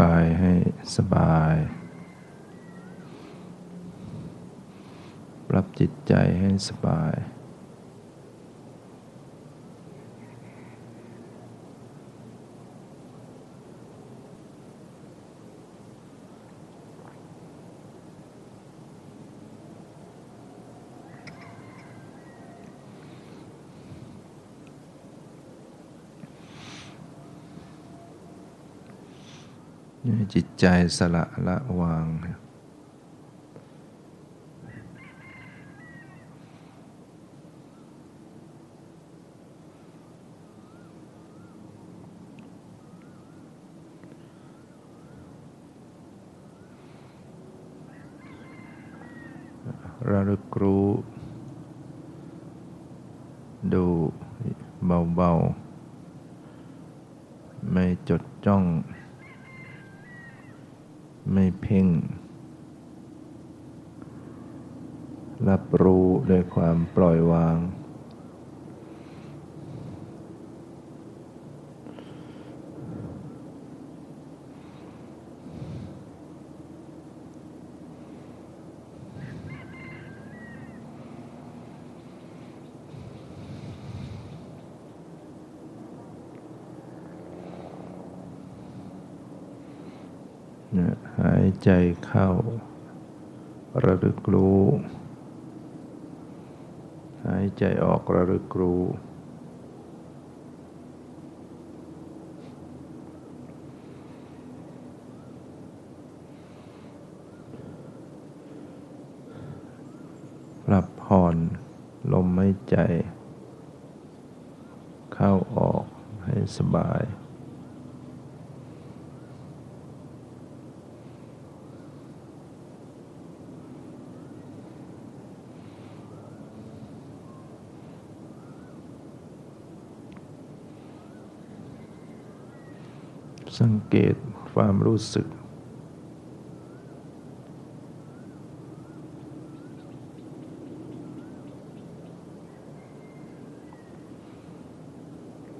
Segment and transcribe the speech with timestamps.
[0.00, 0.52] กายให้
[0.96, 1.54] สบาย
[5.48, 7.14] ปรับจิตใจให้สบาย
[30.38, 30.66] จิตใจ
[30.98, 32.06] สละละวาง
[50.10, 50.86] ระลึกรู้
[53.72, 53.86] ดู
[55.14, 58.64] เบาๆ ไม่จดจ้อง
[61.32, 61.88] ไม่เพ่ง
[65.48, 67.56] รับรู้ด้วยความปล่อยวาง
[91.20, 91.70] หายใจ
[92.06, 92.28] เข้า
[93.84, 94.62] ระลึกรู้
[97.26, 98.82] หายใจออกระลึกรู้
[110.66, 111.36] ปรับผ่อน
[112.12, 112.76] ลมหายใจ
[115.14, 115.84] เข้าออก
[116.24, 117.02] ให้สบาย
[133.58, 134.16] สัง เกต
[134.54, 135.26] ความรู้สึก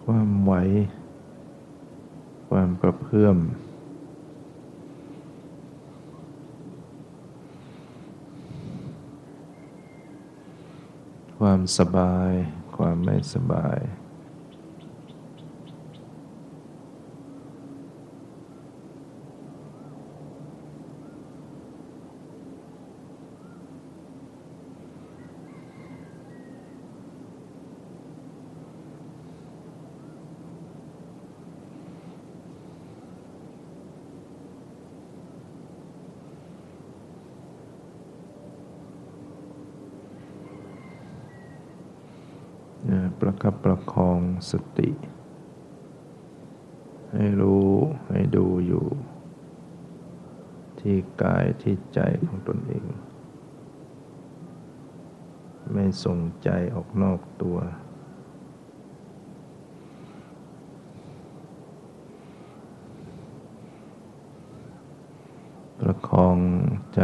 [0.05, 0.53] ความไหว
[2.49, 3.37] ความกระเพื่อม
[11.39, 12.33] ความสบาย
[12.77, 13.79] ความไม่สบาย
[43.45, 44.91] ประคับประคองสติ
[47.13, 47.71] ให้รู้
[48.11, 48.87] ให้ดูอยู่
[50.81, 52.87] ที่กายที่ใจของตนเอง
[55.73, 57.59] ไม่ส่งใจออกนอกตัว
[65.81, 66.39] ประคอง
[66.95, 67.03] ใจ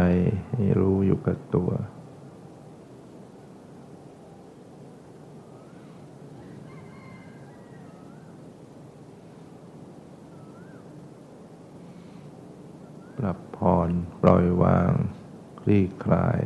[0.51, 1.71] ให้รู้อยู่กับตัว
[13.25, 13.89] ปรับผ่อน
[14.21, 14.91] ปล่อยวาง
[15.50, 16.41] ค ลี่คลาย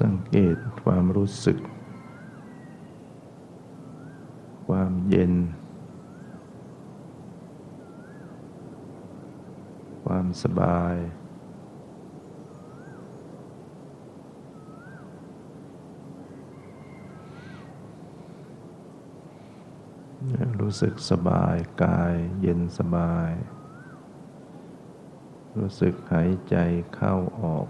[0.00, 1.58] สังเกตความรู้สึก
[4.66, 5.32] ความเย็น
[10.04, 10.96] ความ สบาย
[20.60, 23.30] รู้สึกสบายกายเย็นสบาย
[25.58, 26.56] รู้สึกหายใจ
[26.94, 27.68] เข้าออก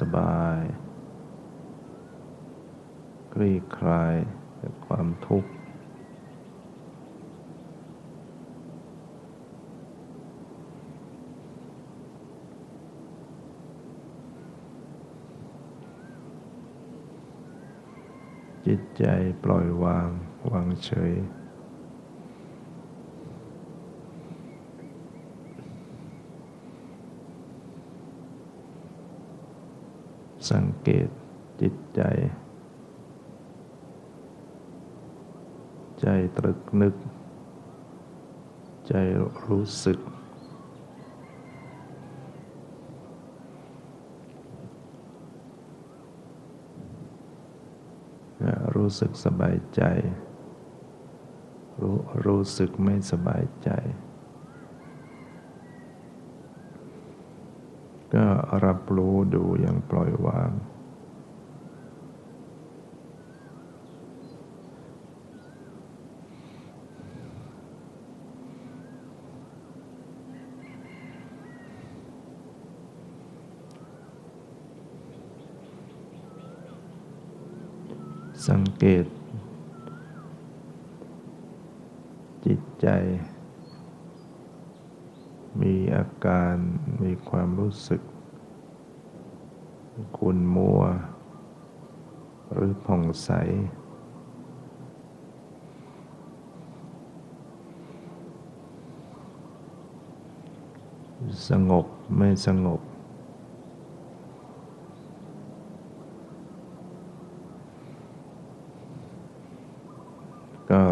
[0.00, 0.58] สบาย
[3.32, 4.14] คลี่คลาย
[4.60, 5.50] จากความทุกข์
[18.66, 19.04] จิตใจ
[19.44, 20.08] ปล่อยวาง
[20.50, 21.12] วางเฉย
[30.50, 31.08] สังเกต
[31.60, 32.02] จิตใจ
[36.00, 36.94] ใจตรึกนึก
[38.88, 38.92] ใจ
[39.46, 39.98] รู้สึก
[48.90, 49.82] รู้สึกสบายใจ
[51.80, 51.96] รู้
[52.26, 53.70] รู้สึกไม่สบายใจ
[58.14, 58.26] ก็
[58.64, 60.50] รับรู้ดูอย่างปล่อยวาง
[78.46, 79.06] สัง เกต
[82.44, 82.86] จิตใจ
[85.60, 86.54] มีอาการ
[87.02, 88.02] มีความรู้สึก
[90.18, 90.82] คุณมัว
[92.52, 93.30] หรือผ่องใส
[101.48, 101.86] สงบ
[102.16, 102.80] ไม่สงบ
[110.70, 110.82] ก็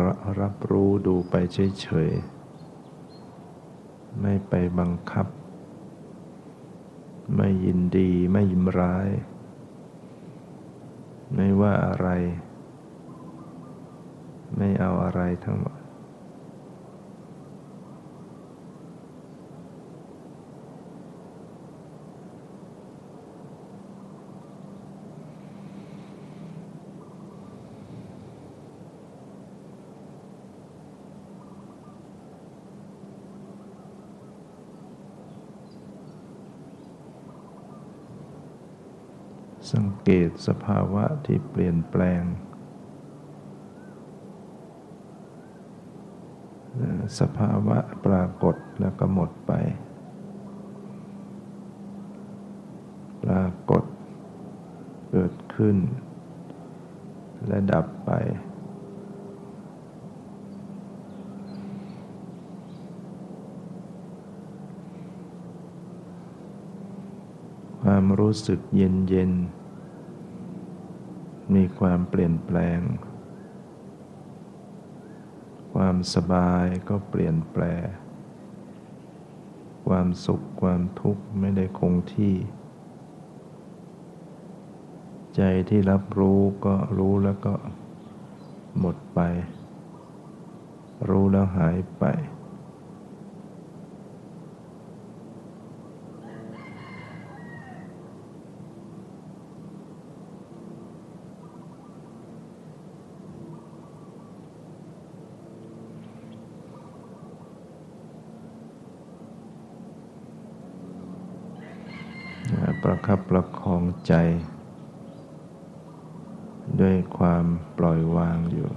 [0.71, 5.27] รู้ดูไปเฉยๆ ไม่ไปบังคับ
[7.37, 9.09] ไม่ยินดีไม่ยินร้าย
[11.35, 12.09] ไม่ว่าอะไร
[14.57, 15.79] ไม่เอาอะไรทั้งหมด
[39.73, 42.23] สัง เกตสภาวะที่เปลี่ยนแปลง
[47.21, 49.53] สภาวะปรากฏแล้วก็หมดไป
[53.25, 53.85] ปรากฏ
[55.11, 55.77] เกิดขึ้น
[57.47, 58.11] และดับไป
[67.83, 69.33] ความรู้สึกเย็นเย็น
[71.55, 72.81] มีความเปลี่ยนแปลง
[75.75, 77.87] ความสบายก็เปลี่ยนแปลง
[79.87, 82.35] ความสุขความทุกข์ไม่ได้คงที่
[85.37, 87.55] ใจที่รับรู้ก็รู้แล้วก็
[88.79, 89.21] หมดไป
[91.09, 92.05] รู้แล้วหายไป
[112.85, 114.15] ประคับประคอง ใจ
[116.81, 117.45] ด้วยความ
[117.79, 118.71] ปล่อยวางอยู่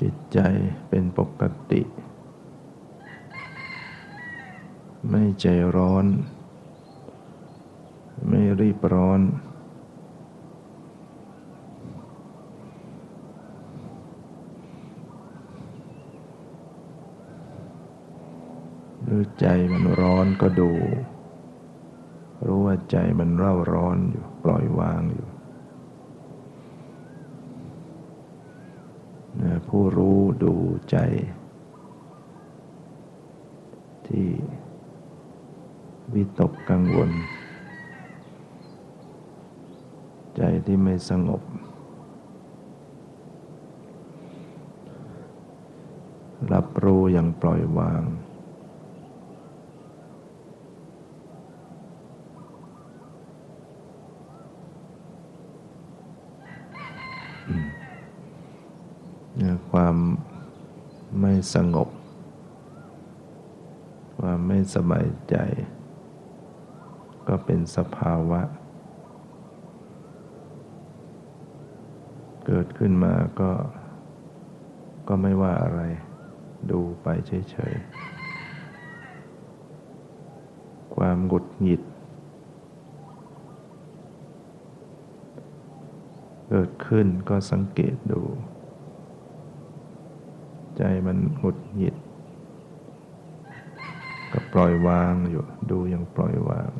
[0.00, 0.38] จิตใจ
[0.88, 1.82] เป็นปกติ
[5.12, 6.06] ไม่ใจร้อน
[8.28, 9.20] ไม่รีบร้อน
[19.04, 20.72] หรือใจมันร้อนก็ดู
[22.46, 25.28] รู้ว่าใจมันเร่าร้อนอยู่ ปล่อยวางอยู่
[29.68, 30.54] ผู้รู้ดู
[30.90, 30.96] ใจ
[34.06, 34.28] ที่
[36.14, 37.10] วิตกกังวล
[40.36, 41.42] ใจที่ไม่สงบ
[46.52, 48.02] รับรู้อย่างปล่อยวาง
[59.70, 59.96] ความ
[61.20, 61.88] ไม่สงบ
[64.18, 65.36] ความไม่สบายใจ
[67.44, 68.40] เป็นสภาวะ
[72.46, 73.50] เกิดขึ้นมาก็
[75.08, 75.80] ก็ไม่ว่าอะไร
[76.70, 77.84] ดูไปเฉยๆ
[80.94, 81.82] ความหงุดหงิด
[86.48, 88.22] เกิดขึ้นก็สังเกตดู
[90.76, 91.96] ใจมันหงุดหงิด
[94.32, 96.70] ก็ปล่อยวางอยู่ดูยังปล่อยวาง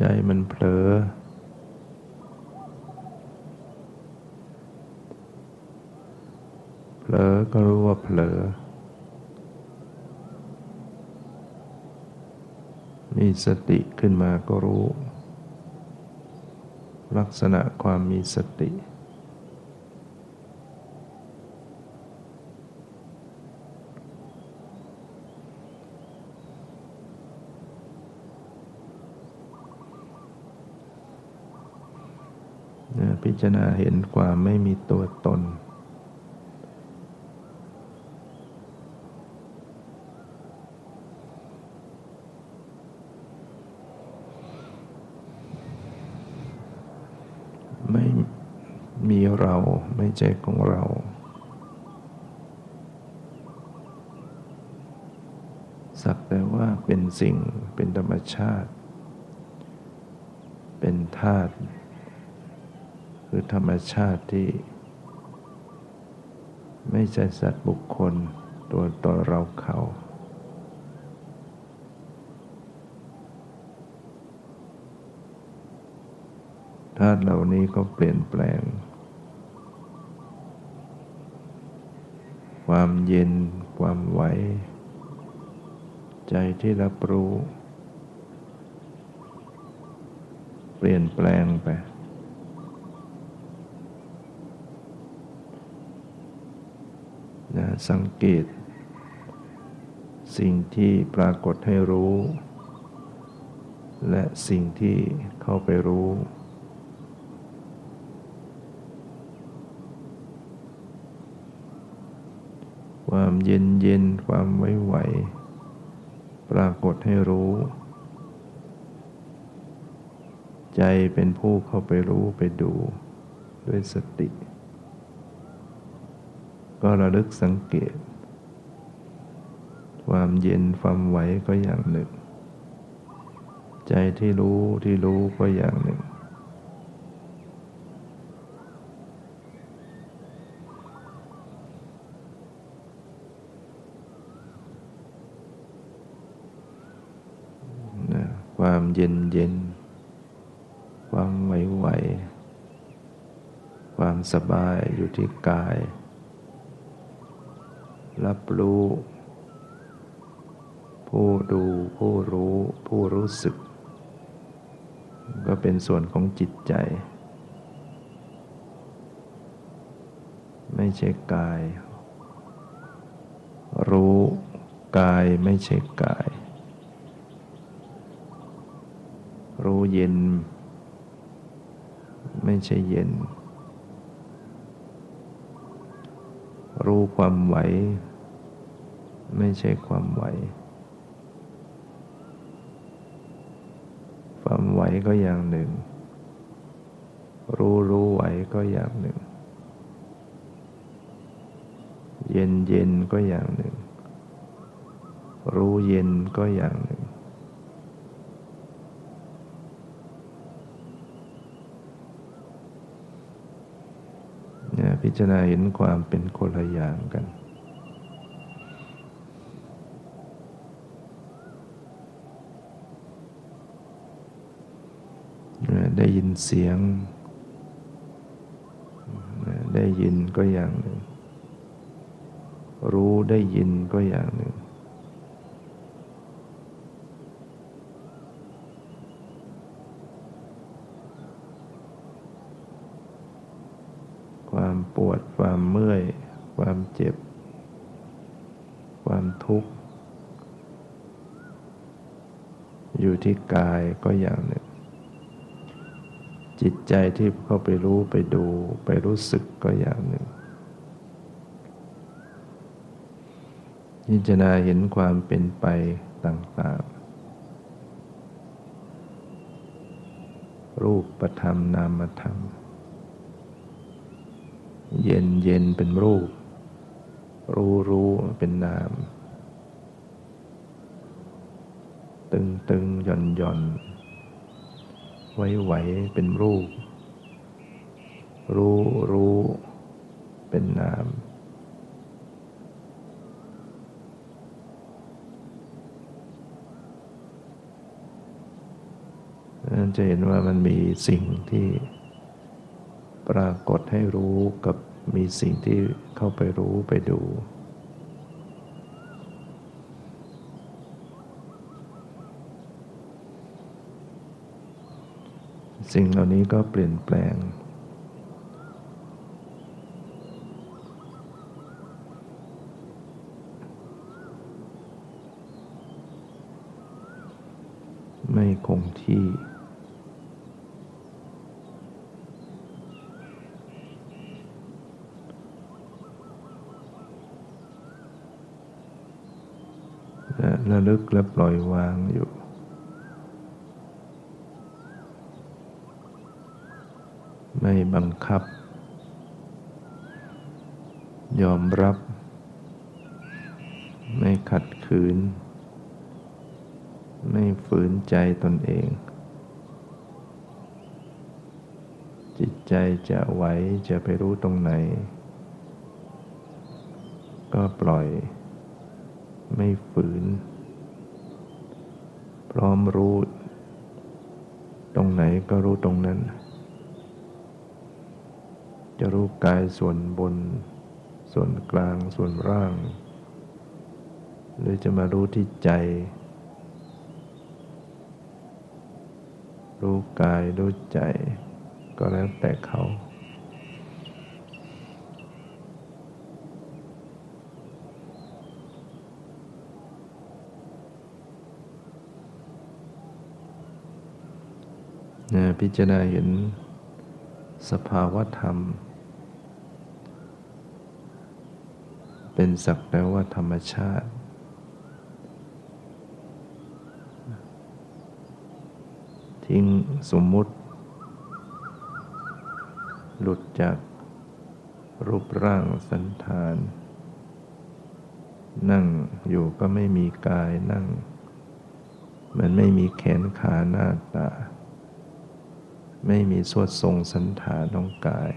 [0.00, 0.88] ใจมันเผลอ
[7.00, 8.38] เผลอก็รู้ว่าเผลอ
[13.16, 14.84] มีสติขึ้นมาก็รู้
[17.18, 18.70] ลักษณะความมีสติ
[33.22, 35.40] พิ จารณาเห็นความไม่มีตัวตน
[47.92, 48.04] ไม่
[49.08, 49.56] มีเรา
[49.96, 50.82] ไม่ใช่ของเรา
[56.02, 57.36] สักแต่ว่าเป็นสิ่ง
[57.74, 58.70] เป็นธรรมชาติ
[60.80, 61.54] เป็นธาตุ
[63.28, 64.48] คือธรรมชาติที่
[66.90, 68.14] ไม่ใช่สัตว์บุคคล
[68.72, 69.78] ตัวตนเราเขา
[76.98, 78.60] ธาตุเหล่านี้ก็เปลี่ยนแปลง
[82.66, 83.32] ความเย็น
[83.78, 84.22] ความไหว
[86.28, 87.32] ใจที่รับรู้
[90.78, 91.68] เปลี่ยนแปลงไป
[97.58, 98.44] นะ สังเกต
[100.38, 102.14] สิ่งที่ปรากฏให้รู้
[104.10, 104.96] และสิ่งที่
[105.42, 106.08] เข้าไปรู้
[113.08, 114.94] ความเย็นเย็นความไว้ไหว
[116.50, 117.52] ปรากฏให้รู้
[120.76, 120.82] ใจ
[121.14, 122.72] เป็นผู้เข้าไปรู้ไปดู
[123.66, 124.28] ด้วยสติ
[126.82, 127.94] ก็ระลึกสังเกต
[130.08, 132.08] ความเย็นความไหวก็อย่างหนึ่ง
[133.88, 136.00] ใจที่รู้ที่รู้ก็อย่างหนึ่ง
[148.58, 149.54] ความเย็นเย็น
[151.10, 151.86] ความไหวไหว
[153.96, 155.76] ความสบายอยู่ที่กาย
[158.26, 158.82] รับรู้
[161.08, 161.64] ผู้ดู
[161.98, 162.56] ผู้รู้
[162.86, 163.56] ผู้รู้สึก
[165.46, 166.72] ก็เป็นส่วนของจิตใจ
[170.74, 171.60] ไม่ใช่กาย
[173.90, 174.18] รู้
[174.98, 176.28] กายไม่ใช่กาย
[179.64, 180.16] รู้เย็น
[182.44, 183.10] ไม่ใช่เย็น
[186.86, 187.56] รู้ความไหว
[189.36, 190.24] ไม่ใช่ความไหว
[194.42, 195.68] ความไหวก็อย่างหนึ่ง
[197.56, 198.22] รู้รู้ไหว
[198.54, 199.16] ก็อย่างหนึ่ง
[202.32, 203.74] เย็นเย็นก็อย่างหนึ่ง
[205.54, 207.02] รู้เย็นก็อย่างหนึ่ง
[215.02, 217.24] พิจารณาเห็นความเป็นคนละอย่างกัน
[225.98, 226.78] ได้ยินเสียง
[229.74, 230.98] ได้ยินก็อย่างหนึ่ง
[232.92, 234.54] รู้ได้ยินก็อย่างหนึ่ง
[244.50, 246.02] ความปวดความเมื่อย
[246.56, 247.14] ความเจ็บ
[249.04, 249.70] ความทุกข์
[253.00, 254.67] อยู่ที่กายก็อย่างหนึ่ง
[256.60, 258.44] จิตใจที่เข้าไปรู้ไปดู
[258.84, 260.24] ไปรู้สึกก็อย่างหนึ่ง
[264.06, 265.66] พิจารณาเห็นความเป็นไป
[266.24, 266.98] ต่างๆ
[270.82, 272.36] รูปประธรรมนามธรรม
[275.02, 276.28] เย็นเย็นเป็นรูป
[277.54, 278.90] รู้รู้เป็นนาม
[282.32, 283.60] ตึงตึงหย่อนหย่อน
[285.40, 285.74] ไว้ไหว
[286.14, 286.68] เป็นรูป
[288.56, 288.80] รู้
[289.12, 289.38] รู้
[290.50, 291.06] เป็นนาม
[299.96, 300.76] จะเห็นว่ามันมี
[301.08, 301.66] สิ่งที่
[303.28, 304.76] ปรากฏให้รู้กับ
[305.14, 305.78] มีสิ่งที่
[306.16, 307.20] เข้าไปรู้ไปดู
[315.94, 317.34] สิ่งเหล่านี้ก็เปลี่ยนแปลง
[328.32, 329.24] ไม่คงที่
[340.70, 342.37] ระลึกและปล่อยวางอยู่
[347.70, 348.42] ไม่บังคับ
[351.42, 351.96] ยอมรับ
[354.18, 355.18] ไม่ขัดขืน
[357.30, 358.88] ไม่ฝืนใจตนเอง
[362.38, 362.74] จิตใจ
[363.10, 363.44] จะไหว
[363.88, 364.70] จะไปรู้ตรงไหน
[367.54, 368.06] ก็ปล่อย
[369.56, 370.24] ไม่ฝืน
[372.50, 373.16] พร้อมรู้
[374.94, 376.20] ตรงไหนก็รู้ตรงนั้น
[379.00, 380.34] จะรู้กายส่วนบน
[381.32, 382.72] ส่วนกลางส่วนร่าง
[384.58, 385.70] หรือจะมารู้ที่ใจ
[389.82, 391.00] รู้กายรู้ใจ
[391.98, 392.82] ก็แล้วแต่เขา
[405.60, 406.28] พิจารณาเห็น
[407.70, 408.56] สภาวธรรม
[412.40, 414.08] เป็นสักแต่ว่าธรรมชาติ
[419.46, 419.64] ทิ้ง
[420.10, 420.52] สมมุติ
[423.20, 423.76] หลุดจาก
[425.06, 426.56] รูปร่างสันฐาน
[428.70, 428.86] นั่ง
[429.28, 430.86] อยู่ก็ไม่มีกายนั่ง
[432.38, 434.28] มันไม่มีแขนขาหน้าตา
[436.06, 438.32] ไม่มีสวดทรงสันฐานของกาย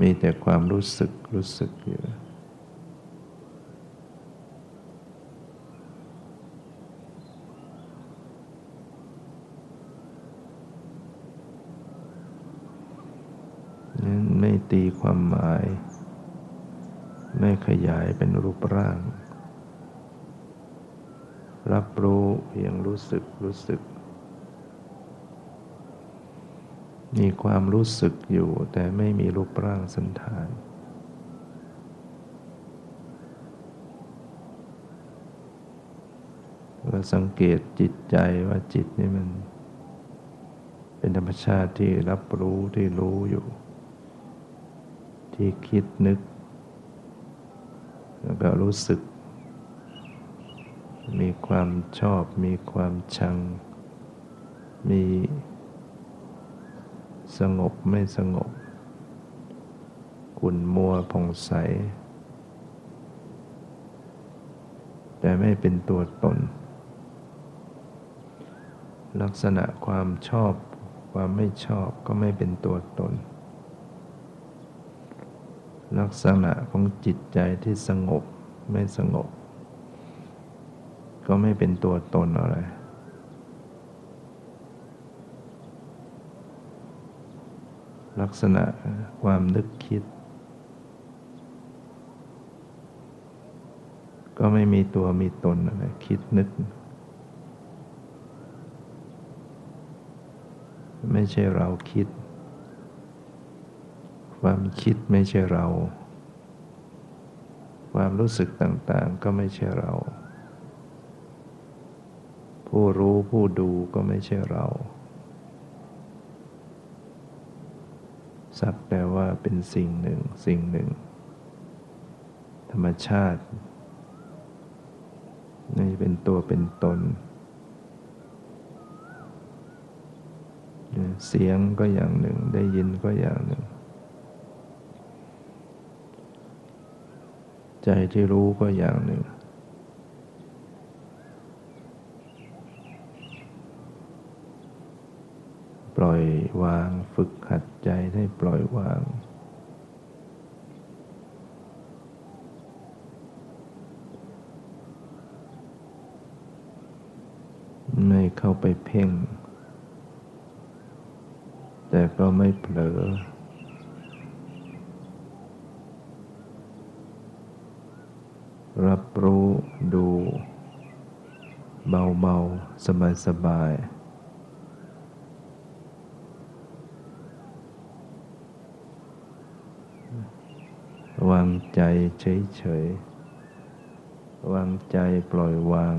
[0.00, 2.02] มีแต่ความรู้สึกรู้สึกอยู่
[14.04, 15.64] นั้นไม่ตีความหมาย
[17.38, 18.98] ไม่ขยายเป็นรูปร่าง
[21.72, 23.80] รับรู้เพียงรู้สึกรู้สึก
[27.16, 30.48] มีความรู้สึกอยู่แต่ไม่มีรูปร่างสันฐาน
[36.88, 38.16] เราสังเกตจิตใจ
[38.48, 39.28] ว่าจิตนี่มัน
[40.98, 43.46] เป็นธรรมชาติที่รับรู้ที่รู้อยู่
[45.34, 46.18] ที่คิดนึก
[48.22, 49.00] แล้วก็รู้สึก
[51.20, 51.68] มีความ
[51.98, 53.36] ชอบมีความชัง
[54.90, 55.02] มี
[57.40, 58.48] สงบไม่สงบ
[60.38, 61.52] ขุ่นมัวผ่องใส
[65.20, 66.38] แต่ไม่เป็นตัวตน
[69.22, 70.52] ลักษณะความชอบ
[71.12, 73.12] ความไม่ชอบก็ไม่เป็นตัวตน
[75.98, 78.22] ลักษณะของจิตใจที่สงบ
[78.72, 79.28] ไม่สงบ
[81.26, 82.56] ก็ไม่เป็นตัวตนอะไร
[88.20, 88.64] ลักษณะ
[89.22, 90.02] ความนึกคิด
[94.38, 96.48] ก็ไม่มีตัวมีตนอะไรคิดนึก
[101.12, 102.08] ไม่ใช่เราคิด
[104.40, 105.66] ความคิดไม่ใช่เรา
[107.92, 109.92] ความรู้สึกต่างๆ ก็ไม่ใช่เรา
[112.68, 114.64] ผู้รู้ผู้ดูก็ไม่ใช่เรา
[118.60, 120.88] สักแต่ว่าเป็นสิ่งหนึ่งสิ่งหนึ่ง
[122.70, 123.42] ธรรมชาติ
[125.78, 127.00] นี่เป็นตัวเป็นตน
[131.26, 133.62] เสียงก็อย่างหนึ่งได้ยินก็อย่างหนึ่ง
[137.84, 139.22] ใจที่รู้ก็อย่างหนึ่ง
[146.02, 146.22] ปล่อย
[146.62, 149.00] วางฝึกหัดใจให้ปล่อยวาง
[158.06, 159.10] ไม่เข้าไปเพ่ง
[161.90, 163.00] แต่ก็ไม่เผลอ
[168.86, 169.46] รับรู้
[169.94, 170.06] ดู
[172.20, 172.86] เบา ๆ
[173.26, 173.97] สบาย ๆ
[181.26, 181.80] วางใจ
[182.20, 184.96] เฉยๆ วางใจ
[185.32, 185.96] ปล่อยวาง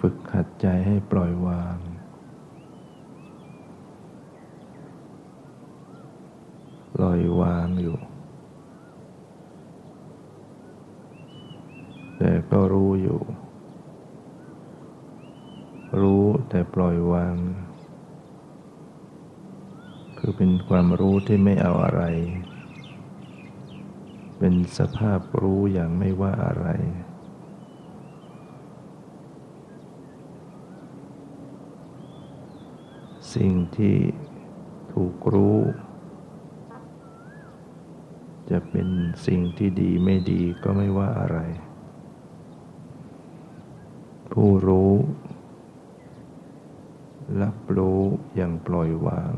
[0.00, 1.78] ฝึกขัดใจให้ปล่อยวาง
[6.94, 7.98] ปล่อยวางอยู่
[12.18, 13.20] แต่ก็รู้อยู่
[16.00, 17.36] รู้แต่ปล่อยวาง
[20.18, 22.02] คือเป็นความรู้ที่ไม่เอาอะไร
[24.38, 26.68] เป็นสภาพรู้อย่างไม่ว่าอะไร
[33.34, 33.96] สิ่งที่
[34.92, 35.58] ถูกรู้
[38.50, 38.88] จะเป็น
[39.26, 41.38] สิ่งที่ดีไม่ดีก็ไม่ว่าอะไร
[44.40, 44.92] ผู้รู้
[47.42, 48.00] รับรู้
[48.36, 49.32] อย่างปล่อยวาง